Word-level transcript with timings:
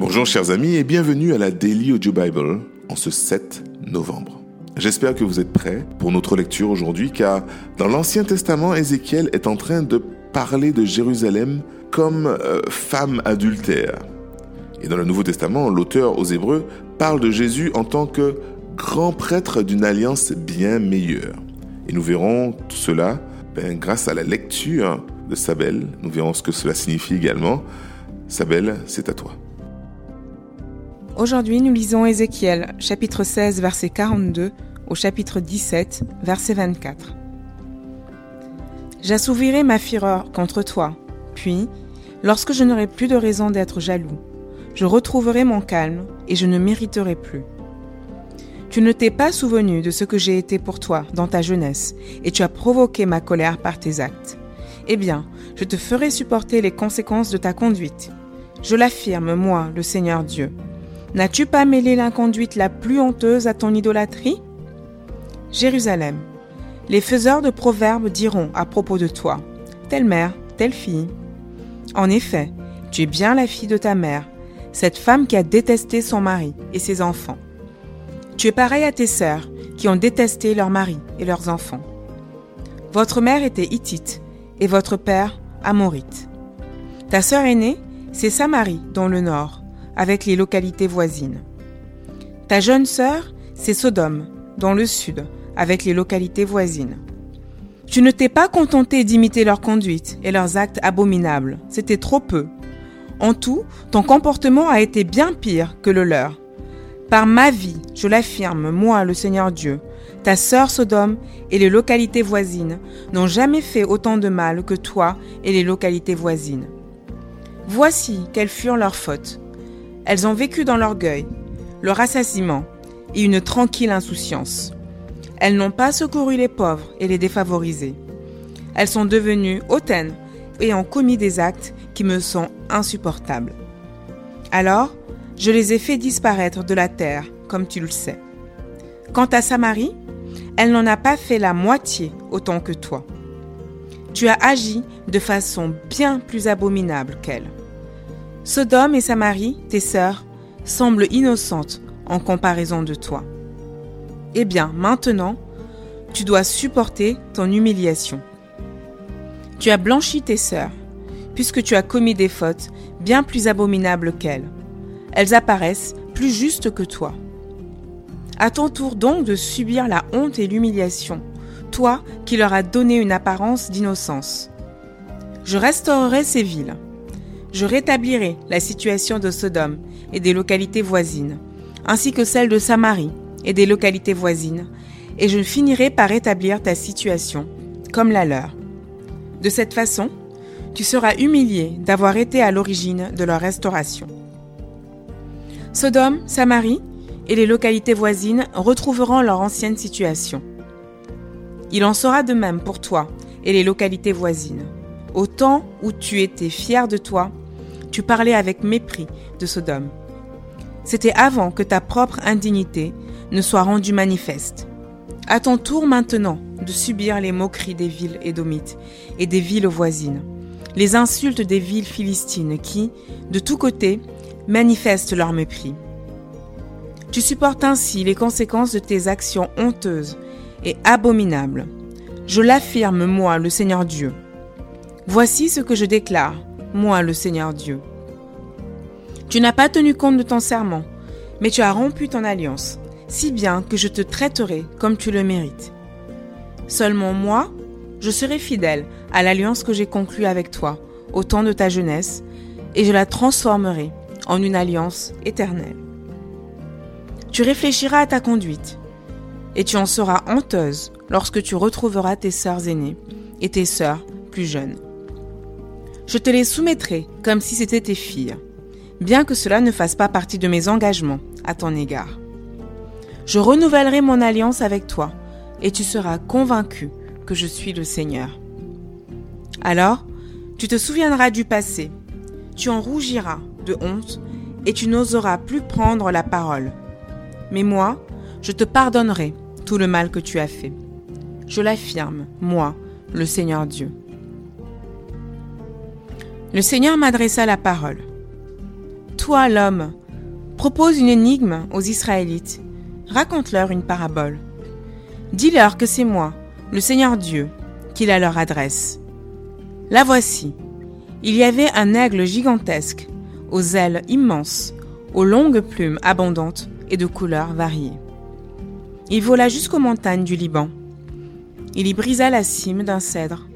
Bonjour 0.00 0.24
chers 0.24 0.50
amis 0.50 0.76
et 0.76 0.82
bienvenue 0.82 1.34
à 1.34 1.38
la 1.38 1.50
Daily 1.50 1.92
Audio 1.92 2.10
Bible 2.10 2.60
en 2.88 2.96
ce 2.96 3.10
7 3.10 3.62
novembre. 3.86 4.40
J'espère 4.78 5.14
que 5.14 5.24
vous 5.24 5.40
êtes 5.40 5.52
prêts 5.52 5.86
pour 5.98 6.10
notre 6.10 6.36
lecture 6.36 6.70
aujourd'hui 6.70 7.10
car 7.10 7.44
dans 7.76 7.86
l'Ancien 7.86 8.24
Testament, 8.24 8.74
Ézéchiel 8.74 9.28
est 9.34 9.46
en 9.46 9.56
train 9.56 9.82
de 9.82 10.02
parler 10.32 10.72
de 10.72 10.86
Jérusalem 10.86 11.60
comme 11.90 12.24
euh, 12.24 12.62
femme 12.70 13.20
adultère. 13.26 13.98
Et 14.80 14.88
dans 14.88 14.96
le 14.96 15.04
Nouveau 15.04 15.22
Testament, 15.22 15.68
l'auteur 15.68 16.18
aux 16.18 16.24
Hébreux 16.24 16.64
parle 16.96 17.20
de 17.20 17.30
Jésus 17.30 17.70
en 17.74 17.84
tant 17.84 18.06
que 18.06 18.36
grand 18.78 19.12
prêtre 19.12 19.60
d'une 19.60 19.84
alliance 19.84 20.32
bien 20.32 20.78
meilleure. 20.78 21.36
Et 21.88 21.92
nous 21.92 22.02
verrons 22.02 22.52
tout 22.52 22.76
cela 22.76 23.20
ben, 23.54 23.78
grâce 23.78 24.08
à 24.08 24.14
la 24.14 24.22
lecture 24.22 25.04
de 25.28 25.34
Sabelle. 25.34 25.88
Nous 26.00 26.10
verrons 26.10 26.32
ce 26.32 26.42
que 26.42 26.52
cela 26.52 26.72
signifie 26.72 27.16
également. 27.16 27.62
Sabelle, 28.28 28.76
c'est 28.86 29.10
à 29.10 29.12
toi. 29.12 29.32
Aujourd'hui, 31.16 31.60
nous 31.60 31.72
lisons 31.72 32.06
Ézéchiel, 32.06 32.74
chapitre 32.78 33.24
16, 33.24 33.60
verset 33.60 33.90
42 33.90 34.52
au 34.86 34.94
chapitre 34.94 35.40
17, 35.40 36.04
verset 36.22 36.54
24. 36.54 37.14
J'assouvirai 39.02 39.64
ma 39.64 39.78
fureur 39.78 40.30
contre 40.32 40.62
toi, 40.62 40.96
puis, 41.34 41.68
lorsque 42.22 42.52
je 42.52 42.64
n'aurai 42.64 42.86
plus 42.86 43.08
de 43.08 43.16
raison 43.16 43.50
d'être 43.50 43.80
jaloux, 43.80 44.18
je 44.74 44.84
retrouverai 44.84 45.44
mon 45.44 45.60
calme 45.60 46.06
et 46.28 46.36
je 46.36 46.46
ne 46.46 46.58
mériterai 46.58 47.16
plus. 47.16 47.42
Tu 48.70 48.80
ne 48.80 48.92
t'es 48.92 49.10
pas 49.10 49.32
souvenu 49.32 49.82
de 49.82 49.90
ce 49.90 50.04
que 50.04 50.16
j'ai 50.16 50.38
été 50.38 50.60
pour 50.60 50.78
toi 50.78 51.04
dans 51.12 51.26
ta 51.26 51.42
jeunesse, 51.42 51.96
et 52.24 52.30
tu 52.30 52.42
as 52.42 52.48
provoqué 52.48 53.04
ma 53.04 53.20
colère 53.20 53.58
par 53.58 53.80
tes 53.80 53.98
actes. 53.98 54.38
Eh 54.86 54.96
bien, 54.96 55.26
je 55.56 55.64
te 55.64 55.76
ferai 55.76 56.10
supporter 56.10 56.62
les 56.62 56.70
conséquences 56.70 57.30
de 57.30 57.36
ta 57.36 57.52
conduite. 57.52 58.10
Je 58.62 58.76
l'affirme, 58.76 59.34
moi, 59.34 59.70
le 59.74 59.82
Seigneur 59.82 60.22
Dieu. 60.22 60.52
N'as-tu 61.12 61.44
pas 61.44 61.64
mêlé 61.64 61.96
l'inconduite 61.96 62.54
la 62.54 62.68
plus 62.68 63.00
honteuse 63.00 63.48
à 63.48 63.54
ton 63.54 63.74
idolâtrie? 63.74 64.40
Jérusalem, 65.50 66.16
les 66.88 67.00
faiseurs 67.00 67.42
de 67.42 67.50
proverbes 67.50 68.08
diront 68.08 68.50
à 68.54 68.64
propos 68.64 68.96
de 68.96 69.08
toi, 69.08 69.40
telle 69.88 70.04
mère, 70.04 70.32
telle 70.56 70.72
fille. 70.72 71.08
En 71.96 72.08
effet, 72.08 72.52
tu 72.92 73.02
es 73.02 73.06
bien 73.06 73.34
la 73.34 73.48
fille 73.48 73.66
de 73.66 73.76
ta 73.76 73.96
mère, 73.96 74.28
cette 74.72 74.98
femme 74.98 75.26
qui 75.26 75.36
a 75.36 75.42
détesté 75.42 76.00
son 76.00 76.20
mari 76.20 76.54
et 76.72 76.78
ses 76.78 77.02
enfants. 77.02 77.38
Tu 78.36 78.46
es 78.46 78.52
pareil 78.52 78.84
à 78.84 78.92
tes 78.92 79.08
sœurs 79.08 79.50
qui 79.76 79.88
ont 79.88 79.96
détesté 79.96 80.54
leur 80.54 80.70
mari 80.70 80.98
et 81.18 81.24
leurs 81.24 81.48
enfants. 81.48 81.80
Votre 82.92 83.20
mère 83.20 83.42
était 83.42 83.68
hittite 83.68 84.22
et 84.60 84.68
votre 84.68 84.96
père 84.96 85.40
amorite. 85.64 86.28
Ta 87.08 87.20
sœur 87.20 87.44
aînée, 87.44 87.78
c'est 88.12 88.30
Samarie 88.30 88.80
dans 88.94 89.08
le 89.08 89.20
nord 89.20 89.59
avec 90.00 90.24
les 90.24 90.34
localités 90.34 90.86
voisines. 90.86 91.42
Ta 92.48 92.58
jeune 92.58 92.86
sœur, 92.86 93.34
c'est 93.54 93.74
Sodome, 93.74 94.28
dans 94.56 94.72
le 94.72 94.86
sud, 94.86 95.26
avec 95.56 95.84
les 95.84 95.92
localités 95.92 96.46
voisines. 96.46 96.96
Tu 97.86 98.00
ne 98.00 98.10
t'es 98.10 98.30
pas 98.30 98.48
contenté 98.48 99.04
d'imiter 99.04 99.44
leur 99.44 99.60
conduite 99.60 100.18
et 100.22 100.32
leurs 100.32 100.56
actes 100.56 100.80
abominables, 100.82 101.58
c'était 101.68 101.98
trop 101.98 102.18
peu. 102.18 102.46
En 103.20 103.34
tout, 103.34 103.64
ton 103.90 104.02
comportement 104.02 104.70
a 104.70 104.80
été 104.80 105.04
bien 105.04 105.34
pire 105.34 105.76
que 105.82 105.90
le 105.90 106.04
leur. 106.04 106.40
Par 107.10 107.26
ma 107.26 107.50
vie, 107.50 107.76
je 107.94 108.08
l'affirme, 108.08 108.70
moi, 108.70 109.04
le 109.04 109.12
Seigneur 109.12 109.52
Dieu, 109.52 109.80
ta 110.22 110.34
sœur 110.34 110.70
Sodome 110.70 111.18
et 111.50 111.58
les 111.58 111.68
localités 111.68 112.22
voisines 112.22 112.78
n'ont 113.12 113.26
jamais 113.26 113.60
fait 113.60 113.84
autant 113.84 114.16
de 114.16 114.30
mal 114.30 114.64
que 114.64 114.74
toi 114.74 115.18
et 115.44 115.52
les 115.52 115.62
localités 115.62 116.14
voisines. 116.14 116.68
Voici 117.68 118.20
quelles 118.32 118.48
furent 118.48 118.78
leurs 118.78 118.96
fautes. 118.96 119.40
Elles 120.04 120.26
ont 120.26 120.34
vécu 120.34 120.64
dans 120.64 120.76
l'orgueil, 120.76 121.26
le 121.82 121.92
rassasiement 121.92 122.64
et 123.14 123.22
une 123.22 123.40
tranquille 123.40 123.90
insouciance. 123.90 124.72
Elles 125.38 125.56
n'ont 125.56 125.70
pas 125.70 125.92
secouru 125.92 126.36
les 126.36 126.48
pauvres 126.48 126.92
et 127.00 127.08
les 127.08 127.18
défavorisés. 127.18 127.94
Elles 128.74 128.88
sont 128.88 129.04
devenues 129.04 129.62
hautaines 129.68 130.14
et 130.60 130.74
ont 130.74 130.84
commis 130.84 131.16
des 131.16 131.40
actes 131.40 131.74
qui 131.94 132.04
me 132.04 132.20
sont 132.20 132.48
insupportables. 132.68 133.52
Alors, 134.52 134.94
je 135.36 135.50
les 135.50 135.72
ai 135.72 135.78
fait 135.78 135.96
disparaître 135.96 136.64
de 136.64 136.74
la 136.74 136.88
terre, 136.88 137.24
comme 137.48 137.66
tu 137.66 137.80
le 137.80 137.88
sais. 137.88 138.18
Quant 139.12 139.26
à 139.26 139.42
Samarie, 139.42 139.96
elle 140.56 140.72
n'en 140.72 140.86
a 140.86 140.96
pas 140.96 141.16
fait 141.16 141.38
la 141.38 141.54
moitié 141.54 142.12
autant 142.30 142.60
que 142.60 142.72
toi. 142.72 143.06
Tu 144.12 144.28
as 144.28 144.38
agi 144.40 144.82
de 145.08 145.18
façon 145.18 145.74
bien 145.88 146.20
plus 146.20 146.48
abominable 146.48 147.16
qu'elle. 147.22 147.50
Sodome 148.42 148.94
et 148.94 149.00
Samarie, 149.02 149.58
tes 149.68 149.80
sœurs, 149.80 150.24
semblent 150.64 151.06
innocentes 151.10 151.82
en 152.06 152.18
comparaison 152.18 152.82
de 152.82 152.94
toi. 152.94 153.22
Eh 154.34 154.44
bien, 154.44 154.72
maintenant, 154.74 155.36
tu 156.14 156.24
dois 156.24 156.42
supporter 156.42 157.16
ton 157.34 157.50
humiliation. 157.52 158.20
Tu 159.58 159.70
as 159.70 159.76
blanchi 159.76 160.22
tes 160.22 160.38
sœurs, 160.38 160.70
puisque 161.34 161.62
tu 161.62 161.76
as 161.76 161.82
commis 161.82 162.14
des 162.14 162.28
fautes 162.28 162.68
bien 163.00 163.22
plus 163.22 163.46
abominables 163.46 164.14
qu'elles. 164.14 164.48
Elles 165.12 165.34
apparaissent 165.34 165.94
plus 166.14 166.30
justes 166.30 166.70
que 166.72 166.82
toi. 166.82 167.12
À 168.38 168.50
ton 168.50 168.70
tour 168.70 168.96
donc 168.96 169.24
de 169.24 169.36
subir 169.36 169.86
la 169.86 170.04
honte 170.14 170.38
et 170.38 170.46
l'humiliation, 170.46 171.20
toi 171.70 172.02
qui 172.24 172.38
leur 172.38 172.54
as 172.54 172.62
donné 172.62 172.96
une 172.96 173.12
apparence 173.12 173.70
d'innocence. 173.70 174.50
Je 175.44 175.58
restaurerai 175.58 176.24
ces 176.24 176.42
villes 176.42 176.76
je 177.52 177.66
rétablirai 177.66 178.36
la 178.48 178.60
situation 178.60 179.18
de 179.18 179.30
Sodome 179.30 179.78
et 180.12 180.20
des 180.20 180.32
localités 180.32 180.82
voisines, 180.82 181.38
ainsi 181.84 182.12
que 182.12 182.24
celle 182.24 182.48
de 182.48 182.58
Samarie 182.58 183.10
et 183.44 183.52
des 183.52 183.66
localités 183.66 184.12
voisines, 184.12 184.66
et 185.18 185.28
je 185.28 185.42
finirai 185.42 185.90
par 185.90 186.08
rétablir 186.08 186.62
ta 186.62 186.74
situation, 186.74 187.46
comme 187.92 188.10
la 188.10 188.24
leur. 188.24 188.56
De 189.42 189.48
cette 189.48 189.74
façon, 189.74 190.10
tu 190.74 190.84
seras 190.84 191.14
humilié 191.16 191.72
d'avoir 191.78 192.16
été 192.16 192.42
à 192.42 192.50
l'origine 192.50 193.10
de 193.16 193.24
leur 193.24 193.40
restauration. 193.40 194.06
Sodome, 195.72 196.20
Samarie 196.26 196.80
et 197.28 197.34
les 197.34 197.46
localités 197.46 197.94
voisines 197.94 198.46
retrouveront 198.54 199.22
leur 199.22 199.40
ancienne 199.40 199.76
situation. 199.76 200.42
Il 201.72 201.84
en 201.84 201.94
sera 201.94 202.22
de 202.22 202.34
même 202.34 202.60
pour 202.60 202.80
toi 202.80 203.08
et 203.44 203.52
les 203.52 203.62
localités 203.62 204.12
voisines. 204.12 204.64
Au 205.14 205.26
temps 205.26 205.64
où 205.82 205.92
tu 205.92 206.20
étais 206.20 206.50
fier 206.50 206.88
de 206.88 206.96
toi 206.96 207.30
tu 207.90 208.02
parlais 208.02 208.34
avec 208.34 208.62
mépris 208.62 209.06
de 209.38 209.46
Sodome. 209.46 209.88
C'était 210.84 211.12
avant 211.12 211.50
que 211.50 211.62
ta 211.62 211.80
propre 211.80 212.20
indignité 212.24 212.92
ne 213.32 213.42
soit 213.42 213.62
rendue 213.62 213.92
manifeste. 213.92 214.66
À 215.28 215.40
ton 215.40 215.58
tour 215.58 215.86
maintenant 215.86 216.38
de 216.64 216.72
subir 216.72 217.20
les 217.20 217.32
moqueries 217.32 217.74
des 217.74 217.88
villes 217.88 218.18
édomites 218.22 218.76
et 219.18 219.26
des 219.26 219.40
villes 219.40 219.66
voisines, 219.66 220.22
les 220.76 220.96
insultes 220.96 221.42
des 221.42 221.58
villes 221.58 221.84
philistines 221.84 222.58
qui, 222.58 222.90
de 223.30 223.38
tous 223.38 223.56
côtés, 223.56 224.00
manifestent 224.48 225.16
leur 225.16 225.32
mépris. 225.32 225.74
Tu 227.12 227.20
supportes 227.20 227.64
ainsi 227.64 228.04
les 228.04 228.14
conséquences 228.14 228.72
de 228.72 228.78
tes 228.78 229.08
actions 229.08 229.50
honteuses 229.56 230.16
et 230.64 230.76
abominables. 230.84 231.66
Je 232.26 232.40
l'affirme, 232.40 233.04
moi, 233.04 233.38
le 233.38 233.50
Seigneur 233.50 233.84
Dieu. 233.84 234.12
Voici 235.06 235.48
ce 235.48 235.60
que 235.60 235.74
je 235.74 235.86
déclare 235.86 236.36
moi 236.74 237.02
le 237.02 237.12
Seigneur 237.12 237.54
Dieu. 237.54 237.80
Tu 239.28 239.40
n'as 239.40 239.52
pas 239.52 239.68
tenu 239.68 239.94
compte 239.94 240.16
de 240.16 240.22
ton 240.22 240.40
serment, 240.40 240.82
mais 241.40 241.50
tu 241.50 241.62
as 241.62 241.72
rompu 241.72 242.08
ton 242.08 242.24
alliance, 242.24 242.78
si 243.08 243.32
bien 243.32 243.62
que 243.62 243.76
je 243.76 243.88
te 243.88 244.02
traiterai 244.02 244.64
comme 244.78 244.96
tu 244.96 245.10
le 245.10 245.22
mérites. 245.22 245.72
Seulement 246.68 247.12
moi, 247.12 247.50
je 248.00 248.10
serai 248.10 248.38
fidèle 248.38 248.86
à 249.12 249.22
l'alliance 249.22 249.62
que 249.62 249.72
j'ai 249.72 249.86
conclue 249.86 250.24
avec 250.24 250.50
toi 250.50 250.78
au 251.12 251.24
temps 251.24 251.42
de 251.42 251.52
ta 251.52 251.68
jeunesse, 251.68 252.22
et 252.74 252.84
je 252.84 252.92
la 252.92 253.06
transformerai 253.06 253.90
en 254.26 254.42
une 254.42 254.54
alliance 254.54 255.12
éternelle. 255.24 255.76
Tu 257.32 257.42
réfléchiras 257.42 257.98
à 257.98 258.06
ta 258.06 258.20
conduite, 258.20 258.78
et 259.56 259.64
tu 259.64 259.76
en 259.76 259.86
seras 259.86 260.22
honteuse 260.26 260.92
lorsque 261.08 261.42
tu 261.42 261.56
retrouveras 261.56 262.16
tes 262.16 262.30
sœurs 262.30 262.68
aînées 262.68 262.96
et 263.40 263.48
tes 263.48 263.64
sœurs 263.64 264.04
plus 264.30 264.46
jeunes. 264.46 264.76
Je 266.10 266.18
te 266.18 266.28
les 266.28 266.42
soumettrai 266.42 267.06
comme 267.22 267.40
si 267.40 267.54
c'était 267.54 267.80
tes 267.80 267.94
filles, 267.94 268.34
bien 269.00 269.22
que 269.22 269.36
cela 269.36 269.60
ne 269.60 269.70
fasse 269.70 269.94
pas 269.94 270.08
partie 270.08 270.40
de 270.40 270.48
mes 270.48 270.66
engagements 270.66 271.20
à 271.44 271.54
ton 271.54 271.72
égard. 271.76 272.18
Je 273.26 273.38
renouvellerai 273.38 274.00
mon 274.00 274.20
alliance 274.20 274.60
avec 274.60 274.88
toi, 274.88 275.12
et 275.62 275.70
tu 275.70 275.84
seras 275.84 276.18
convaincu 276.18 276.90
que 277.26 277.36
je 277.36 277.46
suis 277.46 277.72
le 277.72 277.84
Seigneur. 277.84 278.40
Alors, 279.62 280.04
tu 280.58 280.66
te 280.66 280.78
souviendras 280.78 281.30
du 281.30 281.44
passé, 281.44 281.92
tu 282.56 282.70
en 282.70 282.80
rougiras 282.80 283.38
de 283.64 283.76
honte, 283.80 284.20
et 284.66 284.72
tu 284.72 284.88
n'oseras 284.88 285.38
plus 285.38 285.60
prendre 285.60 286.10
la 286.10 286.24
parole. 286.24 286.72
Mais 287.52 287.62
moi, 287.62 288.04
je 288.42 288.50
te 288.50 288.64
pardonnerai 288.64 289.32
tout 289.64 289.78
le 289.78 289.86
mal 289.86 290.10
que 290.10 290.18
tu 290.18 290.40
as 290.40 290.48
fait. 290.48 290.72
Je 291.46 291.62
l'affirme, 291.62 292.26
moi, 292.40 292.74
le 293.14 293.26
Seigneur 293.26 293.64
Dieu. 293.64 293.92
Le 296.52 296.62
Seigneur 296.62 296.96
m'adressa 296.96 297.46
la 297.46 297.56
parole. 297.56 297.98
Toi, 299.16 299.48
l'homme, 299.48 299.92
propose 300.56 300.98
une 300.98 301.08
énigme 301.08 301.68
aux 301.72 301.80
Israélites. 301.80 302.60
Raconte-leur 303.06 303.70
une 303.70 303.82
parabole. 303.82 304.36
Dis-leur 305.32 305.76
que 305.76 305.86
c'est 305.86 306.02
moi, 306.02 306.34
le 306.72 306.80
Seigneur 306.80 307.16
Dieu, 307.16 307.48
qui 307.94 308.04
la 308.04 308.18
leur 308.18 308.36
adresse. 308.36 308.98
La 309.90 310.02
voici. 310.02 310.52
Il 311.22 311.36
y 311.36 311.44
avait 311.44 311.70
un 311.76 311.94
aigle 311.94 312.24
gigantesque, 312.24 313.08
aux 313.52 313.62
ailes 313.76 314.02
immenses, 314.08 314.74
aux 315.14 315.24
longues 315.24 315.60
plumes 315.60 316.00
abondantes 316.02 316.68
et 316.90 316.96
de 316.96 317.06
couleurs 317.06 317.54
variées. 317.54 317.98
Il 319.08 319.22
vola 319.22 319.48
jusqu'aux 319.48 319.78
montagnes 319.78 320.24
du 320.24 320.34
Liban. 320.34 320.68
Il 321.76 321.86
y 321.86 321.94
brisa 321.94 322.28
la 322.28 322.42
cime 322.42 322.82
d'un 322.82 322.98
cèdre. 322.98 323.46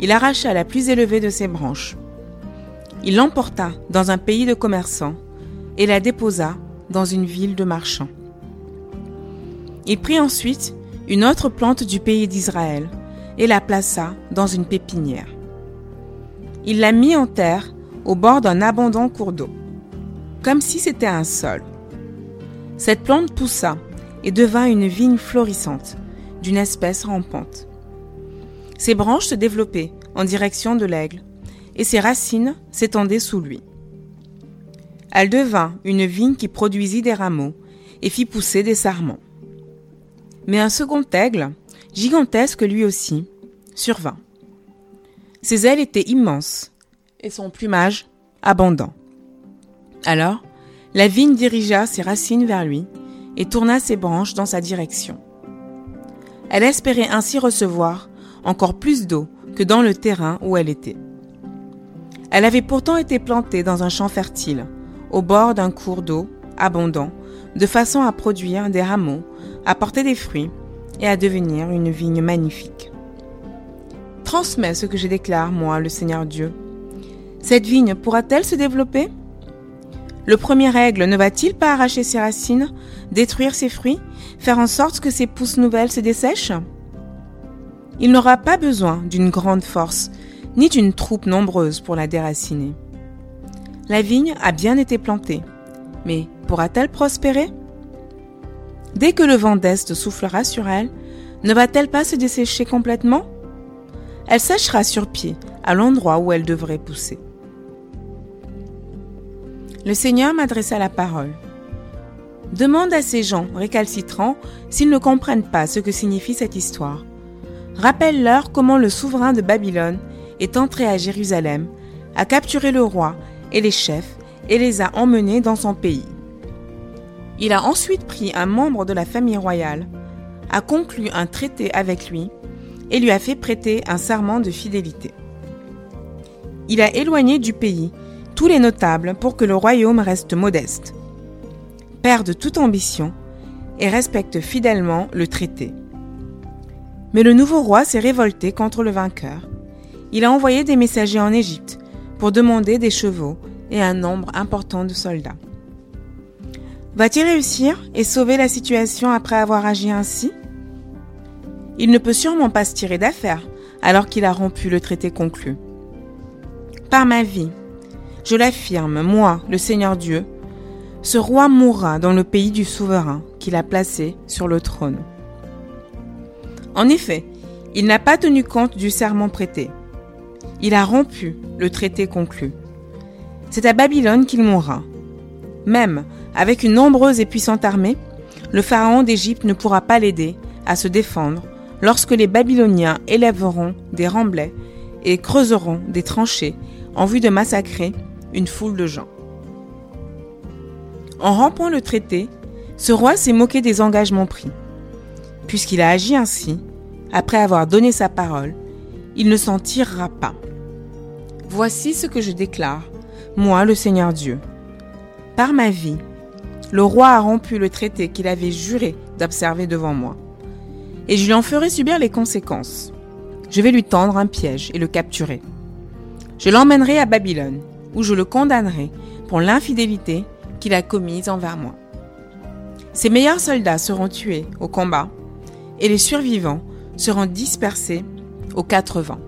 Il 0.00 0.10
arracha 0.10 0.52
la 0.52 0.64
plus 0.64 0.88
élevée 0.88 1.20
de 1.20 1.30
ses 1.30 1.46
branches. 1.46 1.96
Il 3.06 3.16
l'emporta 3.16 3.72
dans 3.90 4.10
un 4.10 4.16
pays 4.16 4.46
de 4.46 4.54
commerçants 4.54 5.14
et 5.76 5.84
la 5.84 6.00
déposa 6.00 6.56
dans 6.88 7.04
une 7.04 7.26
ville 7.26 7.54
de 7.54 7.64
marchands. 7.64 8.08
Il 9.84 9.98
prit 9.98 10.18
ensuite 10.18 10.74
une 11.06 11.22
autre 11.22 11.50
plante 11.50 11.84
du 11.84 12.00
pays 12.00 12.26
d'Israël 12.26 12.88
et 13.36 13.46
la 13.46 13.60
plaça 13.60 14.14
dans 14.30 14.46
une 14.46 14.64
pépinière. 14.64 15.28
Il 16.64 16.80
la 16.80 16.92
mit 16.92 17.14
en 17.14 17.26
terre 17.26 17.74
au 18.06 18.14
bord 18.14 18.40
d'un 18.40 18.62
abondant 18.62 19.10
cours 19.10 19.32
d'eau, 19.32 19.50
comme 20.42 20.62
si 20.62 20.78
c'était 20.78 21.06
un 21.06 21.24
sol. 21.24 21.62
Cette 22.78 23.02
plante 23.02 23.34
poussa 23.34 23.76
et 24.22 24.30
devint 24.30 24.64
une 24.64 24.88
vigne 24.88 25.18
florissante, 25.18 25.98
d'une 26.42 26.56
espèce 26.56 27.04
rampante. 27.04 27.68
Ses 28.78 28.94
branches 28.94 29.26
se 29.26 29.34
développaient 29.34 29.92
en 30.14 30.24
direction 30.24 30.74
de 30.74 30.86
l'aigle, 30.86 31.22
et 31.76 31.84
ses 31.84 32.00
racines 32.00 32.56
s'étendaient 32.70 33.18
sous 33.18 33.40
lui. 33.40 33.62
Elle 35.10 35.30
devint 35.30 35.74
une 35.84 36.06
vigne 36.06 36.34
qui 36.34 36.48
produisit 36.48 37.02
des 37.02 37.14
rameaux 37.14 37.54
et 38.02 38.10
fit 38.10 38.26
pousser 38.26 38.62
des 38.62 38.74
sarments. 38.74 39.20
Mais 40.46 40.58
un 40.58 40.68
second 40.68 41.04
aigle, 41.12 41.52
gigantesque 41.94 42.62
lui 42.62 42.84
aussi, 42.84 43.26
survint. 43.74 44.18
Ses 45.42 45.66
ailes 45.66 45.80
étaient 45.80 46.08
immenses 46.08 46.72
et 47.20 47.30
son 47.30 47.50
plumage 47.50 48.06
abondant. 48.42 48.92
Alors, 50.04 50.42
la 50.94 51.08
vigne 51.08 51.34
dirigea 51.34 51.86
ses 51.86 52.02
racines 52.02 52.44
vers 52.44 52.64
lui 52.64 52.84
et 53.36 53.46
tourna 53.46 53.80
ses 53.80 53.96
branches 53.96 54.34
dans 54.34 54.46
sa 54.46 54.60
direction. 54.60 55.18
Elle 56.50 56.62
espérait 56.62 57.08
ainsi 57.08 57.38
recevoir 57.38 58.08
encore 58.44 58.78
plus 58.78 59.06
d'eau 59.06 59.28
que 59.56 59.62
dans 59.62 59.82
le 59.82 59.94
terrain 59.94 60.38
où 60.42 60.56
elle 60.56 60.68
était. 60.68 60.96
Elle 62.30 62.44
avait 62.44 62.62
pourtant 62.62 62.96
été 62.96 63.18
plantée 63.18 63.62
dans 63.62 63.82
un 63.82 63.88
champ 63.88 64.08
fertile, 64.08 64.66
au 65.10 65.22
bord 65.22 65.54
d'un 65.54 65.70
cours 65.70 66.02
d'eau 66.02 66.28
abondant, 66.56 67.10
de 67.56 67.66
façon 67.66 68.02
à 68.02 68.12
produire 68.12 68.70
des 68.70 68.82
rameaux, 68.82 69.22
à 69.66 69.74
porter 69.74 70.02
des 70.02 70.14
fruits 70.14 70.50
et 71.00 71.06
à 71.06 71.16
devenir 71.16 71.70
une 71.70 71.90
vigne 71.90 72.22
magnifique. 72.22 72.90
Transmets 74.24 74.74
ce 74.74 74.86
que 74.86 74.96
je 74.96 75.06
déclare, 75.06 75.52
moi, 75.52 75.80
le 75.80 75.88
Seigneur 75.88 76.26
Dieu. 76.26 76.52
Cette 77.40 77.66
vigne 77.66 77.94
pourra-t-elle 77.94 78.44
se 78.44 78.54
développer? 78.54 79.08
Le 80.26 80.36
premier 80.38 80.74
aigle 80.76 81.04
ne 81.04 81.16
va-t-il 81.16 81.54
pas 81.54 81.74
arracher 81.74 82.02
ses 82.02 82.18
racines, 82.18 82.72
détruire 83.12 83.54
ses 83.54 83.68
fruits, 83.68 84.00
faire 84.38 84.58
en 84.58 84.66
sorte 84.66 85.00
que 85.00 85.10
ses 85.10 85.26
pousses 85.26 85.58
nouvelles 85.58 85.92
se 85.92 86.00
dessèchent? 86.00 86.52
Il 88.00 88.10
n'aura 88.10 88.38
pas 88.38 88.56
besoin 88.56 89.02
d'une 89.08 89.30
grande 89.30 89.62
force, 89.62 90.10
ni 90.56 90.68
d'une 90.68 90.92
troupe 90.92 91.26
nombreuse 91.26 91.80
pour 91.80 91.96
la 91.96 92.06
déraciner. 92.06 92.72
La 93.88 94.02
vigne 94.02 94.34
a 94.42 94.52
bien 94.52 94.76
été 94.76 94.98
plantée, 94.98 95.42
mais 96.06 96.26
pourra-t-elle 96.46 96.88
prospérer? 96.88 97.50
Dès 98.94 99.12
que 99.12 99.22
le 99.22 99.34
vent 99.34 99.56
d'Est 99.56 99.94
soufflera 99.94 100.44
sur 100.44 100.68
elle, 100.68 100.90
ne 101.42 101.52
va-t-elle 101.52 101.88
pas 101.88 102.04
se 102.04 102.16
dessécher 102.16 102.64
complètement? 102.64 103.26
Elle 104.26 104.40
séchera 104.40 104.84
sur 104.84 105.06
pied, 105.06 105.36
à 105.62 105.74
l'endroit 105.74 106.18
où 106.18 106.32
elle 106.32 106.44
devrait 106.44 106.78
pousser. 106.78 107.18
Le 109.84 109.92
Seigneur 109.92 110.32
m'adressa 110.32 110.78
la 110.78 110.88
parole. 110.88 111.32
Demande 112.54 112.94
à 112.94 113.02
ces 113.02 113.22
gens 113.22 113.46
récalcitrants 113.54 114.36
s'ils 114.70 114.88
ne 114.88 114.98
comprennent 114.98 115.42
pas 115.42 115.66
ce 115.66 115.80
que 115.80 115.92
signifie 115.92 116.34
cette 116.34 116.56
histoire. 116.56 117.04
Rappelle-leur 117.76 118.52
comment 118.52 118.78
le 118.78 118.88
souverain 118.88 119.32
de 119.32 119.42
Babylone 119.42 119.98
est 120.40 120.56
entré 120.56 120.86
à 120.86 120.96
Jérusalem, 120.96 121.66
a 122.16 122.24
capturé 122.24 122.72
le 122.72 122.82
roi 122.82 123.16
et 123.52 123.60
les 123.60 123.70
chefs 123.70 124.16
et 124.48 124.58
les 124.58 124.80
a 124.80 124.90
emmenés 124.94 125.40
dans 125.40 125.56
son 125.56 125.74
pays. 125.74 126.04
Il 127.38 127.52
a 127.52 127.62
ensuite 127.62 128.04
pris 128.04 128.32
un 128.34 128.46
membre 128.46 128.84
de 128.84 128.92
la 128.92 129.04
famille 129.04 129.36
royale, 129.36 129.88
a 130.50 130.60
conclu 130.60 131.08
un 131.12 131.26
traité 131.26 131.72
avec 131.74 132.10
lui 132.10 132.30
et 132.90 133.00
lui 133.00 133.10
a 133.10 133.18
fait 133.18 133.36
prêter 133.36 133.82
un 133.88 133.98
serment 133.98 134.40
de 134.40 134.50
fidélité. 134.50 135.12
Il 136.68 136.80
a 136.80 136.94
éloigné 136.94 137.38
du 137.38 137.52
pays 137.52 137.90
tous 138.34 138.46
les 138.46 138.58
notables 138.58 139.14
pour 139.14 139.36
que 139.36 139.44
le 139.44 139.56
royaume 139.56 139.98
reste 139.98 140.34
modeste, 140.34 140.94
perde 142.02 142.36
toute 142.36 142.58
ambition 142.58 143.12
et 143.78 143.88
respecte 143.88 144.40
fidèlement 144.40 145.08
le 145.12 145.26
traité. 145.26 145.72
Mais 147.12 147.22
le 147.22 147.32
nouveau 147.32 147.62
roi 147.62 147.84
s'est 147.84 148.00
révolté 148.00 148.52
contre 148.52 148.82
le 148.82 148.90
vainqueur. 148.90 149.48
Il 150.14 150.24
a 150.24 150.30
envoyé 150.30 150.62
des 150.62 150.76
messagers 150.76 151.20
en 151.20 151.32
Égypte 151.32 151.78
pour 152.18 152.30
demander 152.30 152.78
des 152.78 152.90
chevaux 152.90 153.36
et 153.72 153.82
un 153.82 153.94
nombre 153.94 154.30
important 154.32 154.84
de 154.84 154.94
soldats. 154.94 155.34
Va-t-il 156.94 157.26
réussir 157.26 157.82
et 157.96 158.04
sauver 158.04 158.36
la 158.36 158.46
situation 158.46 159.10
après 159.10 159.34
avoir 159.34 159.66
agi 159.66 159.90
ainsi? 159.90 160.30
Il 161.78 161.90
ne 161.90 161.98
peut 161.98 162.12
sûrement 162.12 162.48
pas 162.48 162.64
se 162.64 162.74
tirer 162.74 162.96
d'affaire 162.96 163.42
alors 163.82 164.06
qu'il 164.06 164.24
a 164.24 164.32
rompu 164.32 164.70
le 164.70 164.80
traité 164.80 165.10
conclu. 165.10 165.56
Par 166.90 167.06
ma 167.06 167.24
vie, 167.24 167.50
je 168.24 168.36
l'affirme, 168.36 169.02
moi, 169.02 169.42
le 169.50 169.58
Seigneur 169.58 169.96
Dieu, 169.96 170.24
ce 171.02 171.18
roi 171.18 171.48
mourra 171.48 171.98
dans 171.98 172.12
le 172.12 172.22
pays 172.22 172.52
du 172.52 172.64
souverain 172.64 173.24
qu'il 173.40 173.56
a 173.56 173.64
placé 173.64 174.16
sur 174.28 174.46
le 174.46 174.60
trône. 174.60 174.98
En 176.76 176.88
effet, 176.88 177.24
il 177.74 177.86
n'a 177.86 177.98
pas 177.98 178.16
tenu 178.16 178.44
compte 178.44 178.76
du 178.76 178.90
serment 178.90 179.28
prêté. 179.28 179.70
Il 180.66 180.72
a 180.72 180.86
rompu 180.86 181.36
le 181.58 181.68
traité 181.68 182.06
conclu. 182.06 182.50
C'est 183.50 183.66
à 183.66 183.74
Babylone 183.74 184.24
qu'il 184.24 184.42
mourra. 184.42 184.82
Même 185.66 186.06
avec 186.34 186.62
une 186.62 186.72
nombreuse 186.72 187.20
et 187.20 187.26
puissante 187.26 187.66
armée, 187.66 187.98
le 188.50 188.62
pharaon 188.62 189.02
d'Égypte 189.02 189.44
ne 189.44 189.52
pourra 189.52 189.82
pas 189.82 189.98
l'aider 189.98 190.36
à 190.64 190.74
se 190.74 190.88
défendre 190.88 191.42
lorsque 191.82 192.12
les 192.12 192.26
Babyloniens 192.26 192.96
élèveront 193.08 193.74
des 193.92 194.08
remblais 194.08 194.54
et 195.04 195.18
creuseront 195.18 195.82
des 195.86 196.02
tranchées 196.02 196.54
en 196.94 197.04
vue 197.04 197.20
de 197.20 197.28
massacrer 197.28 197.92
une 198.32 198.46
foule 198.46 198.74
de 198.74 198.86
gens. 198.86 199.08
En 201.20 201.34
rampant 201.34 201.68
le 201.68 201.82
traité, 201.82 202.26
ce 202.78 202.92
roi 202.92 203.18
s'est 203.18 203.34
moqué 203.34 203.60
des 203.60 203.82
engagements 203.82 204.24
pris. 204.24 204.48
Puisqu'il 205.46 205.82
a 205.82 205.90
agi 205.90 206.16
ainsi, 206.16 206.58
après 207.12 207.36
avoir 207.36 207.66
donné 207.66 207.92
sa 207.92 208.08
parole, 208.08 208.54
il 209.14 209.28
ne 209.28 209.36
s'en 209.36 209.58
tirera 209.58 210.08
pas. 210.08 210.32
Voici 211.54 211.94
ce 211.94 212.08
que 212.08 212.20
je 212.20 212.32
déclare, 212.32 212.82
moi 213.36 213.64
le 213.64 213.76
Seigneur 213.76 214.12
Dieu. 214.12 214.40
Par 215.36 215.52
ma 215.52 215.70
vie, 215.70 215.98
le 216.72 216.82
roi 216.82 217.10
a 217.10 217.20
rompu 217.20 217.58
le 217.58 217.70
traité 217.70 218.08
qu'il 218.08 218.26
avait 218.26 218.50
juré 218.50 218.96
d'observer 219.20 219.68
devant 219.68 219.94
moi. 219.94 220.16
Et 221.06 221.16
je 221.16 221.24
lui 221.26 221.32
en 221.32 221.42
ferai 221.42 221.70
subir 221.70 222.00
les 222.00 222.10
conséquences. 222.10 222.92
Je 223.50 223.62
vais 223.62 223.70
lui 223.70 223.84
tendre 223.84 224.16
un 224.16 224.26
piège 224.26 224.72
et 224.74 224.80
le 224.80 224.88
capturer. 224.88 225.42
Je 226.40 226.50
l'emmènerai 226.50 226.98
à 226.98 227.06
Babylone 227.06 227.60
où 227.94 228.02
je 228.02 228.14
le 228.14 228.24
condamnerai 228.24 228.90
pour 229.28 229.40
l'infidélité 229.40 230.24
qu'il 230.58 230.74
a 230.74 230.82
commise 230.82 231.28
envers 231.28 231.56
moi. 231.56 231.76
Ses 232.94 233.10
meilleurs 233.10 233.38
soldats 233.38 233.78
seront 233.78 234.08
tués 234.08 234.44
au 234.58 234.66
combat 234.66 235.08
et 235.78 235.88
les 235.88 235.98
survivants 235.98 236.62
seront 236.96 237.26
dispersés 237.26 238.04
aux 238.56 238.64
quatre 238.64 239.00
vents. 239.00 239.20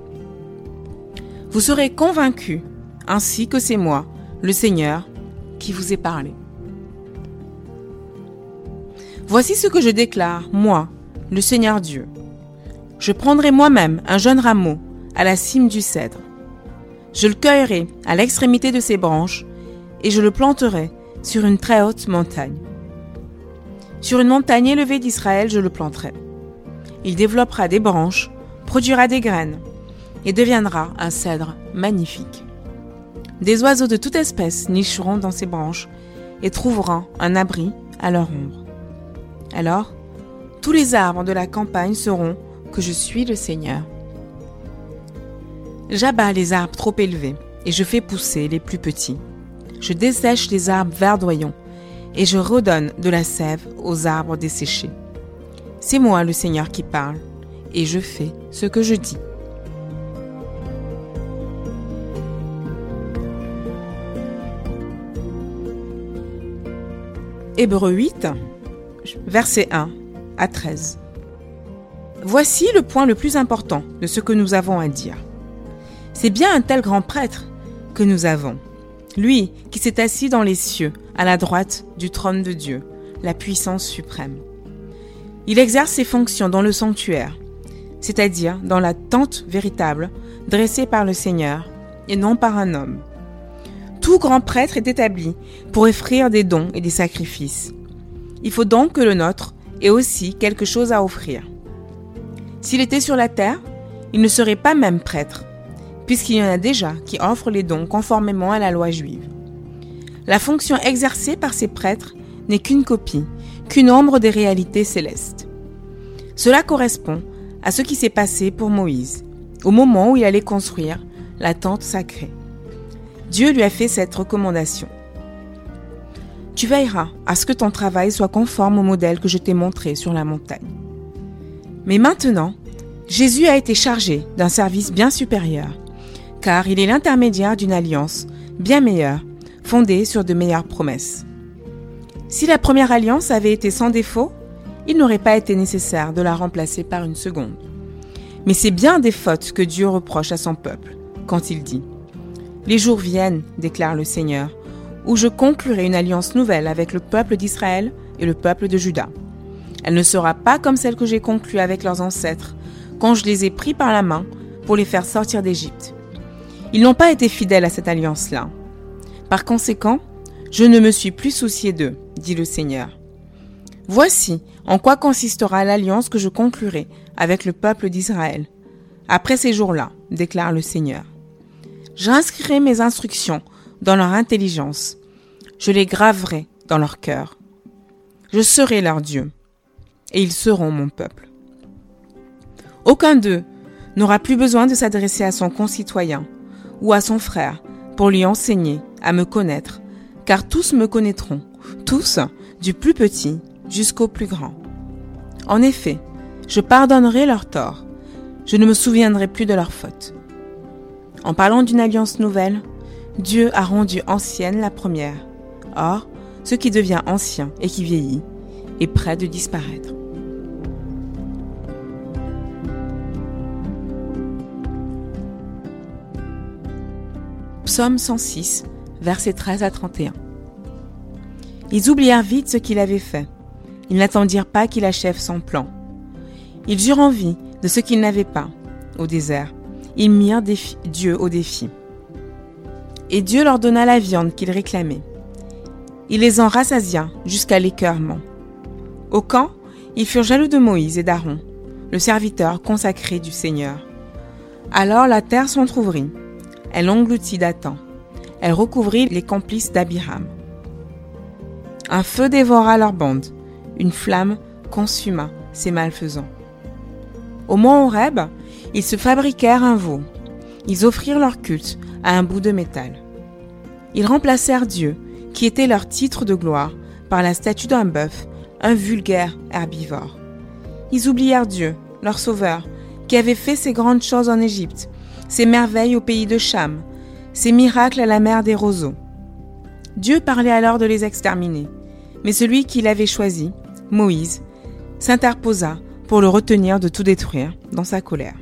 Vous 1.57 1.63
serez 1.63 1.89
convaincus, 1.89 2.61
ainsi 3.09 3.49
que 3.49 3.59
c'est 3.59 3.79
moi, 3.79 4.05
le 4.43 4.53
Seigneur, 4.53 5.09
qui 5.59 5.73
vous 5.73 5.95
ai 5.95 5.97
parlé. 5.97 6.35
Voici 9.27 9.55
ce 9.55 9.67
que 9.67 9.81
je 9.81 9.89
déclare, 9.89 10.51
moi, 10.53 10.91
le 11.31 11.41
Seigneur 11.41 11.81
Dieu. 11.81 12.09
Je 12.99 13.11
prendrai 13.11 13.53
moi-même 13.53 14.03
un 14.07 14.19
jeune 14.19 14.39
rameau 14.39 14.77
à 15.15 15.25
la 15.25 15.35
cime 15.35 15.69
du 15.69 15.81
cèdre 15.81 16.19
je 17.15 17.27
le 17.27 17.33
cueillerai 17.33 17.89
à 18.05 18.17
l'extrémité 18.17 18.71
de 18.71 18.81
ses 18.81 18.99
branches 18.99 19.47
et 20.03 20.11
je 20.11 20.21
le 20.21 20.31
planterai 20.31 20.91
sur 21.23 21.47
une 21.47 21.57
très 21.57 21.81
haute 21.81 22.07
montagne. 22.07 22.59
Sur 24.03 24.21
une 24.21 24.29
montagne 24.29 24.67
élevée 24.67 24.99
d'Israël, 24.99 25.49
je 25.49 25.61
le 25.61 25.71
planterai. 25.71 26.13
Il 27.07 27.17
développera 27.17 27.67
des 27.67 27.81
branches, 27.81 28.31
produira 28.67 29.09
des 29.09 29.23
graines 29.23 29.59
et 30.25 30.33
deviendra 30.33 30.93
un 30.99 31.11
cèdre 31.11 31.57
magnifique. 31.75 32.45
Des 33.41 33.63
oiseaux 33.63 33.87
de 33.87 33.97
toute 33.97 34.17
espèce 34.17 34.69
nicheront 34.69 35.19
dans 35.19 35.31
ses 35.31 35.47
branches 35.47 35.89
et 36.43 36.51
trouveront 36.51 37.05
un 37.21 37.37
abri 37.37 37.73
à 38.01 38.11
leur 38.11 38.29
ombre. 38.31 38.65
Alors, 39.55 39.93
tous 40.63 40.73
les 40.73 40.95
arbres 40.95 41.25
de 41.25 41.33
la 41.33 41.47
campagne 41.47 41.95
sauront 41.95 42.37
que 42.73 42.81
je 42.81 42.93
suis 42.93 43.25
le 43.25 43.35
Seigneur. 43.35 43.83
J'abats 45.91 46.33
les 46.33 46.53
arbres 46.53 46.77
trop 46.77 46.95
élevés 46.99 47.37
et 47.65 47.73
je 47.73 47.85
fais 47.85 48.01
pousser 48.01 48.49
les 48.49 48.59
plus 48.59 48.79
petits. 48.79 49.19
Je 49.81 49.93
dessèche 49.93 50.51
les 50.51 50.71
arbres 50.71 50.95
verdoyants 50.97 51.55
et 52.15 52.25
je 52.25 52.39
redonne 52.39 52.93
de 52.99 53.11
la 53.11 53.23
sève 53.23 53.67
aux 53.83 54.07
arbres 54.07 54.37
desséchés. 54.37 54.91
C'est 55.81 55.99
moi 55.99 56.25
le 56.25 56.33
Seigneur 56.33 56.71
qui 56.71 56.83
parle 56.83 57.19
et 57.73 57.85
je 57.85 58.01
fais 58.01 58.33
ce 58.51 58.67
que 58.67 58.83
je 58.83 58.95
dis. 58.95 59.19
Hébreu 67.59 67.91
8, 67.91 68.29
versets 69.27 69.69
1 69.71 69.89
à 70.37 70.47
13. 70.47 70.99
Voici 72.23 72.67
le 72.75 72.83
point 72.83 73.07
le 73.07 73.15
plus 73.15 73.37
important 73.37 73.83
de 74.03 74.07
ce 74.07 74.21
que 74.21 74.35
nous 74.35 74.53
avons 74.53 74.79
à 74.79 74.89
dire. 74.89 75.17
C'est 76.13 76.29
bien 76.29 76.55
un 76.55 76.61
tel 76.61 76.83
grand 76.83 77.01
prêtre 77.01 77.47
que 77.95 78.03
nous 78.03 78.27
avons. 78.27 78.59
Lui 79.17 79.53
qui 79.71 79.79
s'est 79.79 80.03
assis 80.03 80.29
dans 80.29 80.43
les 80.43 80.55
cieux, 80.55 80.93
à 81.17 81.25
la 81.25 81.39
droite 81.39 81.87
du 81.97 82.11
trône 82.11 82.43
de 82.43 82.53
Dieu, 82.53 82.83
la 83.23 83.33
puissance 83.33 83.87
suprême. 83.87 84.37
Il 85.47 85.59
exerce 85.59 85.93
ses 85.93 86.05
fonctions 86.05 86.51
dans 86.51 86.61
le 86.61 86.73
sanctuaire, 86.73 87.39
c'est-à-dire 88.03 88.59
dans 88.63 88.81
la 88.81 88.93
tente 88.93 89.47
véritable 89.49 90.11
dressée 90.47 90.85
par 90.85 91.07
le 91.07 91.15
Seigneur 91.15 91.71
et 92.07 92.17
non 92.17 92.37
par 92.37 92.59
un 92.59 92.75
homme 92.75 92.99
tout 94.07 94.21
grand 94.21 94.41
prêtre 94.41 94.77
est 94.77 94.87
établi 94.87 95.35
pour 95.73 95.83
offrir 95.83 96.31
des 96.31 96.45
dons 96.45 96.69
et 96.75 96.81
des 96.81 96.91
sacrifices. 96.91 97.75
Il 98.45 98.53
faut 98.53 98.65
donc 98.65 98.93
que 98.93 99.01
le 99.01 99.15
nôtre 99.15 99.53
ait 99.83 99.91
aussi 99.91 100.37
quelque 100.37 100.65
chose 100.65 100.93
à 100.93 101.03
offrir. 101.03 101.43
S'il 102.61 102.81
était 102.81 103.01
sur 103.01 103.17
la 103.17 103.29
terre, 103.29 103.61
il 104.13 104.21
ne 104.21 104.29
serait 104.29 104.55
pas 104.55 104.77
même 104.77 105.01
prêtre, 105.01 105.45
puisqu'il 106.07 106.37
y 106.37 106.41
en 106.41 106.47
a 106.49 106.57
déjà 106.57 106.93
qui 107.05 107.19
offrent 107.21 107.51
les 107.51 107.65
dons 107.65 107.89
conformément 107.89 108.53
à 108.53 108.61
la 108.61 108.71
loi 108.71 108.93
juive. 108.93 109.29
La 110.29 110.39
fonction 110.39 110.77
exercée 110.77 111.35
par 111.35 111.53
ces 111.53 111.67
prêtres 111.67 112.15
n'est 112.49 112.61
qu'une 112.61 112.85
copie, 112.85 113.25
qu'une 113.69 113.91
ombre 113.91 114.21
des 114.21 114.31
réalités 114.31 114.85
célestes. 114.85 115.49
Cela 116.37 116.63
correspond 116.63 117.23
à 117.65 117.73
ce 117.73 117.83
qui 117.83 117.97
s'est 117.97 118.09
passé 118.09 118.53
pour 118.53 118.71
Moïse, 118.71 119.25
au 119.65 119.73
moment 119.73 120.13
où 120.13 120.17
il 120.17 120.25
allait 120.25 120.43
construire 120.43 121.05
la 121.41 121.55
tente 121.55 121.83
sacrée. 121.83 122.31
Dieu 123.31 123.53
lui 123.53 123.63
a 123.63 123.71
fait 123.71 123.89
cette 123.89 124.15
recommandation. 124.15 124.89
Tu 126.55 126.67
veilleras 126.67 127.09
à 127.27 127.35
ce 127.35 127.45
que 127.45 127.53
ton 127.53 127.71
travail 127.71 128.11
soit 128.11 128.29
conforme 128.29 128.79
au 128.79 128.83
modèle 128.83 129.21
que 129.21 129.29
je 129.29 129.39
t'ai 129.39 129.53
montré 129.53 129.95
sur 129.95 130.13
la 130.13 130.25
montagne. 130.25 130.67
Mais 131.85 131.99
maintenant, 131.99 132.55
Jésus 133.09 133.47
a 133.47 133.57
été 133.57 133.75
chargé 133.75 134.27
d'un 134.37 134.49
service 134.49 134.91
bien 134.91 135.11
supérieur, 135.11 135.69
car 136.41 136.67
il 136.67 136.81
est 136.81 136.87
l'intermédiaire 136.87 137.57
d'une 137.57 137.73
alliance 137.73 138.27
bien 138.59 138.81
meilleure, 138.81 139.21
fondée 139.63 140.05
sur 140.05 140.25
de 140.25 140.35
meilleures 140.35 140.65
promesses. 140.65 141.25
Si 142.29 142.47
la 142.47 142.59
première 142.59 142.91
alliance 142.91 143.31
avait 143.31 143.53
été 143.53 143.71
sans 143.71 143.91
défaut, 143.91 144.33
il 144.89 144.97
n'aurait 144.97 145.19
pas 145.19 145.37
été 145.37 145.55
nécessaire 145.57 146.13
de 146.13 146.23
la 146.23 146.35
remplacer 146.35 146.85
par 146.85 147.05
une 147.05 147.15
seconde. 147.15 147.57
Mais 148.47 148.55
c'est 148.55 148.71
bien 148.71 148.99
des 148.99 149.11
fautes 149.11 149.53
que 149.53 149.63
Dieu 149.63 149.89
reproche 149.89 150.33
à 150.33 150.37
son 150.37 150.55
peuple 150.55 150.97
quand 151.27 151.51
il 151.51 151.63
dit⁇ 151.63 151.83
les 152.67 152.79
jours 152.79 152.99
viennent, 152.99 153.43
déclare 153.59 153.95
le 153.95 154.05
Seigneur, 154.05 154.51
où 155.07 155.17
je 155.17 155.29
conclurai 155.29 155.87
une 155.87 155.95
alliance 155.95 156.35
nouvelle 156.35 156.67
avec 156.67 156.93
le 156.93 157.01
peuple 157.01 157.37
d'Israël 157.37 157.93
et 158.19 158.27
le 158.27 158.35
peuple 158.35 158.69
de 158.69 158.77
Juda. 158.77 159.09
Elle 159.85 159.95
ne 159.95 160.03
sera 160.03 160.35
pas 160.35 160.59
comme 160.59 160.77
celle 160.77 160.97
que 160.97 161.07
j'ai 161.07 161.21
conclue 161.21 161.61
avec 161.61 161.85
leurs 161.85 162.01
ancêtres, 162.01 162.57
quand 162.99 163.15
je 163.15 163.25
les 163.25 163.45
ai 163.45 163.51
pris 163.51 163.75
par 163.75 163.93
la 163.93 164.03
main 164.03 164.27
pour 164.67 164.77
les 164.77 164.85
faire 164.85 165.05
sortir 165.05 165.43
d'Égypte. 165.43 165.95
Ils 166.73 166.83
n'ont 166.83 166.95
pas 166.95 167.13
été 167.13 167.29
fidèles 167.29 167.65
à 167.65 167.71
cette 167.71 167.89
alliance-là. 167.89 168.51
Par 169.31 169.45
conséquent, 169.45 170.01
je 170.51 170.65
ne 170.65 170.81
me 170.81 170.91
suis 170.91 171.13
plus 171.13 171.31
soucié 171.31 171.73
d'eux, 171.73 171.97
dit 172.17 172.35
le 172.35 172.45
Seigneur. 172.45 172.99
Voici 173.89 174.43
en 174.67 174.79
quoi 174.79 174.97
consistera 174.97 175.65
l'alliance 175.65 176.09
que 176.09 176.19
je 176.19 176.29
conclurai 176.29 176.89
avec 177.17 177.45
le 177.45 177.53
peuple 177.53 177.89
d'Israël. 177.89 178.47
Après 179.09 179.37
ces 179.37 179.53
jours-là, 179.53 179.93
déclare 180.11 180.51
le 180.51 180.63
Seigneur. 180.63 181.05
J'inscrirai 181.97 182.61
mes 182.61 182.83
instructions 182.83 183.41
dans 183.81 183.97
leur 183.97 184.13
intelligence. 184.13 184.99
Je 185.59 185.73
les 185.73 185.87
graverai 185.87 186.47
dans 186.69 186.77
leur 186.77 187.01
cœur. 187.01 187.39
Je 188.33 188.43
serai 188.43 188.83
leur 188.83 189.01
Dieu, 189.01 189.31
et 190.13 190.23
ils 190.23 190.33
seront 190.33 190.71
mon 190.71 190.91
peuple. 190.91 191.31
Aucun 192.85 193.17
d'eux 193.17 193.45
n'aura 193.97 194.19
plus 194.19 194.37
besoin 194.37 194.67
de 194.67 194.75
s'adresser 194.75 195.25
à 195.25 195.33
son 195.33 195.49
concitoyen 195.49 196.27
ou 196.83 196.93
à 196.93 197.01
son 197.01 197.19
frère 197.19 197.63
pour 197.97 198.11
lui 198.11 198.27
enseigner 198.27 198.81
à 199.01 199.15
me 199.15 199.25
connaître, 199.25 199.81
car 200.27 200.47
tous 200.47 200.75
me 200.75 200.87
connaîtront, 200.87 201.41
tous, 201.87 202.19
du 202.61 202.75
plus 202.75 202.93
petit 202.93 203.41
jusqu'au 203.71 204.07
plus 204.07 204.27
grand. 204.27 204.55
En 205.47 205.63
effet, 205.63 205.99
je 206.47 206.61
pardonnerai 206.61 207.25
leurs 207.25 207.49
torts, 207.49 207.87
je 208.45 208.59
ne 208.59 208.67
me 208.67 208.75
souviendrai 208.75 209.29
plus 209.29 209.47
de 209.47 209.55
leurs 209.55 209.73
fautes. 209.73 210.16
En 211.27 211.35
parlant 211.35 211.65
d'une 211.65 211.81
alliance 211.81 212.21
nouvelle, 212.21 212.63
Dieu 213.19 213.51
a 213.53 213.65
rendu 213.65 214.01
ancienne 214.07 214.61
la 214.61 214.71
première. 214.71 215.27
Or, 215.75 216.07
ce 216.45 216.55
qui 216.55 216.71
devient 216.71 217.01
ancien 217.05 217.51
et 217.61 217.67
qui 217.67 217.83
vieillit 217.83 218.23
est 218.79 218.87
près 218.87 219.17
de 219.17 219.27
disparaître. 219.27 219.93
Psaume 227.65 227.99
106, 227.99 228.63
versets 229.01 229.33
13 229.33 229.65
à 229.65 229.73
31. 229.73 230.13
Ils 231.73 231.91
oublièrent 231.91 232.23
vite 232.23 232.49
ce 232.49 232.57
qu'il 232.57 232.79
avait 232.79 233.01
fait. 233.01 233.27
Ils 233.91 233.97
n'attendirent 233.97 234.47
pas 234.47 234.69
qu'il 234.69 234.85
achève 234.85 235.19
son 235.19 235.41
plan. 235.41 235.67
Ils 236.69 236.89
eurent 236.89 237.01
envie 237.01 237.37
de 237.63 237.67
ce 237.67 237.81
qu'ils 237.81 237.99
n'avaient 237.99 238.23
pas, 238.23 238.49
au 239.01 239.09
désert, 239.09 239.53
ils 239.97 240.11
mirent 240.11 240.43
Dieu 240.43 241.21
au 241.21 241.29
défi. 241.29 241.69
Et 243.11 243.23
Dieu 243.23 243.45
leur 243.45 243.59
donna 243.59 243.85
la 243.85 243.99
viande 243.99 244.35
qu'ils 244.35 244.51
réclamaient. 244.51 245.03
Il 246.09 246.21
les 246.21 246.41
en 246.41 246.49
rassasia 246.49 247.09
jusqu'à 247.25 247.59
l'écœurement. 247.59 248.19
Au 249.11 249.23
camp, 249.23 249.51
ils 249.97 250.07
furent 250.07 250.23
jaloux 250.23 250.49
de 250.49 250.59
Moïse 250.59 250.99
et 250.99 251.03
d'Aaron, 251.03 251.39
le 251.91 251.99
serviteur 251.99 252.61
consacré 252.61 253.19
du 253.19 253.31
Seigneur. 253.31 253.87
Alors 254.73 255.07
la 255.07 255.23
terre 255.23 255.49
s'entr'ouvrit. 255.49 256.11
Elle 256.73 256.91
engloutit 256.91 257.39
Dathan. 257.39 257.77
Elle 258.41 258.53
recouvrit 258.53 259.09
les 259.09 259.23
complices 259.23 259.73
d'Abiram. 259.73 260.27
Un 261.89 262.03
feu 262.03 262.29
dévora 262.29 262.77
leur 262.77 262.93
bande. 262.93 263.27
Une 263.79 263.93
flamme 263.93 264.37
consuma 264.71 265.31
ses 265.53 265.71
malfaisants. 265.71 266.29
Au 267.49 267.57
mont 267.57 267.87
Horeb, 267.87 268.21
ils 268.75 268.83
se 268.83 268.97
fabriquèrent 268.97 269.65
un 269.65 269.77
veau. 269.77 270.01
Ils 270.69 270.85
offrirent 270.85 271.19
leur 271.19 271.41
culte 271.41 271.79
à 272.03 272.19
un 272.19 272.23
bout 272.23 272.41
de 272.41 272.53
métal. 272.53 272.93
Ils 273.95 274.07
remplacèrent 274.07 274.67
Dieu, 274.67 274.97
qui 275.33 275.47
était 275.47 275.67
leur 275.67 275.89
titre 275.89 276.25
de 276.25 276.35
gloire, 276.35 276.73
par 277.09 277.23
la 277.23 277.35
statue 277.35 277.67
d'un 277.67 277.85
bœuf, 277.85 278.27
un 278.61 278.75
vulgaire 278.75 279.37
herbivore. 279.51 280.19
Ils 280.93 281.09
oublièrent 281.09 281.47
Dieu, 281.47 281.75
leur 282.03 282.19
sauveur, 282.19 282.67
qui 283.09 283.17
avait 283.17 283.35
fait 283.35 283.57
ces 283.57 283.73
grandes 283.73 284.03
choses 284.03 284.29
en 284.29 284.41
Égypte, 284.41 284.89
ces 285.29 285.47
merveilles 285.47 285.97
au 285.97 286.01
pays 286.01 286.27
de 286.27 286.39
Cham, 286.39 286.83
ces 287.33 287.53
miracles 287.53 288.01
à 288.01 288.07
la 288.07 288.21
mer 288.21 288.43
des 288.43 288.55
roseaux. 288.55 288.95
Dieu 289.97 290.21
parlait 290.21 290.51
alors 290.51 290.79
de 290.79 290.87
les 290.87 291.05
exterminer, 291.05 291.69
mais 292.25 292.33
celui 292.33 292.65
qu'il 292.65 292.87
avait 292.87 293.07
choisi, 293.07 293.53
Moïse, 293.91 294.43
s'interposa 294.99 295.79
pour 296.09 296.21
le 296.21 296.29
retenir 296.29 296.81
de 296.81 296.89
tout 296.89 297.03
détruire 297.03 297.55
dans 297.73 297.85
sa 297.85 298.01
colère. 298.01 298.37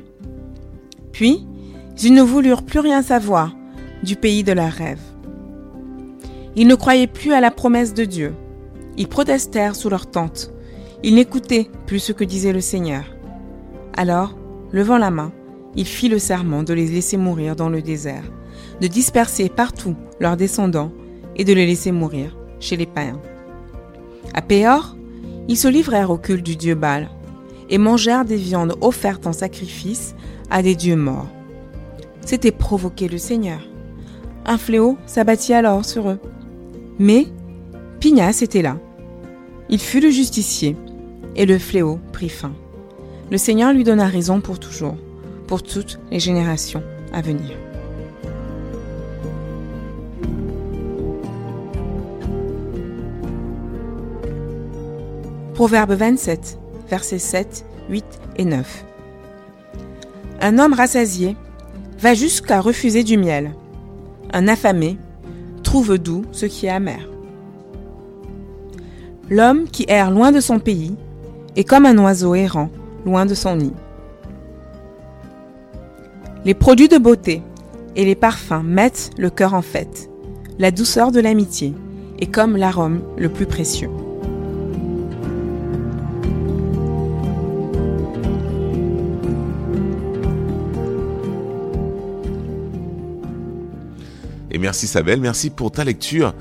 Puis, 1.15 1.47
ils 2.03 2.13
ne 2.13 2.21
voulurent 2.21 2.63
plus 2.63 2.81
rien 2.81 3.01
savoir 3.01 3.55
du 4.03 4.17
pays 4.17 4.43
de 4.43 4.51
leurs 4.51 4.73
rêves. 4.73 4.99
Ils 6.57 6.67
ne 6.67 6.75
croyaient 6.75 7.07
plus 7.07 7.31
à 7.31 7.39
la 7.39 7.51
promesse 7.51 7.93
de 7.93 8.03
Dieu. 8.03 8.33
Ils 8.97 9.07
protestèrent 9.07 9.77
sous 9.77 9.89
leur 9.89 10.11
tente. 10.11 10.51
Ils 11.03 11.15
n'écoutaient 11.15 11.69
plus 11.85 11.99
ce 11.99 12.11
que 12.11 12.25
disait 12.25 12.51
le 12.51 12.59
Seigneur. 12.59 13.05
Alors, 13.95 14.35
levant 14.73 14.97
la 14.97 15.09
main, 15.09 15.31
il 15.77 15.85
fit 15.85 16.09
le 16.09 16.19
serment 16.19 16.63
de 16.63 16.73
les 16.73 16.87
laisser 16.87 17.15
mourir 17.15 17.55
dans 17.55 17.69
le 17.69 17.81
désert, 17.81 18.29
de 18.81 18.87
disperser 18.87 19.47
partout 19.47 19.95
leurs 20.19 20.35
descendants 20.35 20.91
et 21.37 21.45
de 21.45 21.53
les 21.53 21.65
laisser 21.65 21.93
mourir 21.93 22.35
chez 22.59 22.75
les 22.75 22.87
païens. 22.87 23.21
À 24.33 24.41
Péor, 24.41 24.97
ils 25.47 25.57
se 25.57 25.69
livrèrent 25.69 26.11
au 26.11 26.17
culte 26.17 26.45
du 26.45 26.57
dieu 26.57 26.75
Baal 26.75 27.09
et 27.69 27.77
mangèrent 27.77 28.25
des 28.25 28.35
viandes 28.35 28.75
offertes 28.81 29.27
en 29.27 29.33
sacrifice 29.33 30.15
à 30.49 30.61
des 30.61 30.75
dieux 30.75 30.95
morts. 30.95 31.27
C'était 32.25 32.51
provoquer 32.51 33.07
le 33.07 33.17
Seigneur. 33.17 33.59
Un 34.45 34.57
fléau 34.57 34.97
s'abattit 35.05 35.53
alors 35.53 35.85
sur 35.85 36.09
eux. 36.09 36.19
Mais 36.99 37.27
Pignas 37.99 38.39
était 38.41 38.61
là. 38.61 38.77
Il 39.69 39.79
fut 39.79 39.99
le 39.99 40.09
justicier, 40.09 40.75
et 41.35 41.45
le 41.45 41.57
fléau 41.57 41.99
prit 42.13 42.29
fin. 42.29 42.53
Le 43.31 43.37
Seigneur 43.37 43.73
lui 43.73 43.83
donna 43.83 44.05
raison 44.05 44.39
pour 44.39 44.59
toujours, 44.59 44.95
pour 45.47 45.63
toutes 45.63 45.99
les 46.11 46.19
générations 46.19 46.83
à 47.11 47.21
venir. 47.21 47.51
Proverbe 55.55 55.93
27, 55.93 56.59
versets 56.89 57.19
7, 57.19 57.65
8 57.89 58.05
et 58.37 58.45
9. 58.45 58.85
Un 60.41 60.59
homme 60.59 60.73
rassasié 60.73 61.35
va 61.99 62.13
jusqu'à 62.13 62.61
refuser 62.61 63.03
du 63.03 63.17
miel. 63.17 63.53
Un 64.33 64.47
affamé 64.47 64.97
trouve 65.63 65.97
doux 65.97 66.23
ce 66.31 66.45
qui 66.45 66.65
est 66.65 66.69
amer. 66.69 67.09
L'homme 69.29 69.65
qui 69.65 69.85
erre 69.87 70.11
loin 70.11 70.31
de 70.31 70.39
son 70.39 70.59
pays 70.59 70.95
est 71.55 71.63
comme 71.63 71.85
un 71.85 71.97
oiseau 71.97 72.35
errant 72.35 72.69
loin 73.05 73.25
de 73.25 73.33
son 73.33 73.55
nid. 73.55 73.73
Les 76.43 76.53
produits 76.53 76.89
de 76.89 76.97
beauté 76.97 77.41
et 77.95 78.05
les 78.05 78.15
parfums 78.15 78.63
mettent 78.63 79.09
le 79.17 79.29
cœur 79.29 79.53
en 79.53 79.61
fête. 79.61 80.09
La 80.59 80.71
douceur 80.71 81.11
de 81.11 81.19
l'amitié 81.19 81.73
est 82.19 82.31
comme 82.31 82.55
l'arôme 82.55 83.01
le 83.17 83.29
plus 83.29 83.45
précieux. 83.45 83.89
Et 94.55 94.57
merci 94.57 94.87
Sabelle, 94.87 95.19
merci 95.19 95.49
pour 95.49 95.69
ta 95.69 95.83
lecture. 95.83 96.33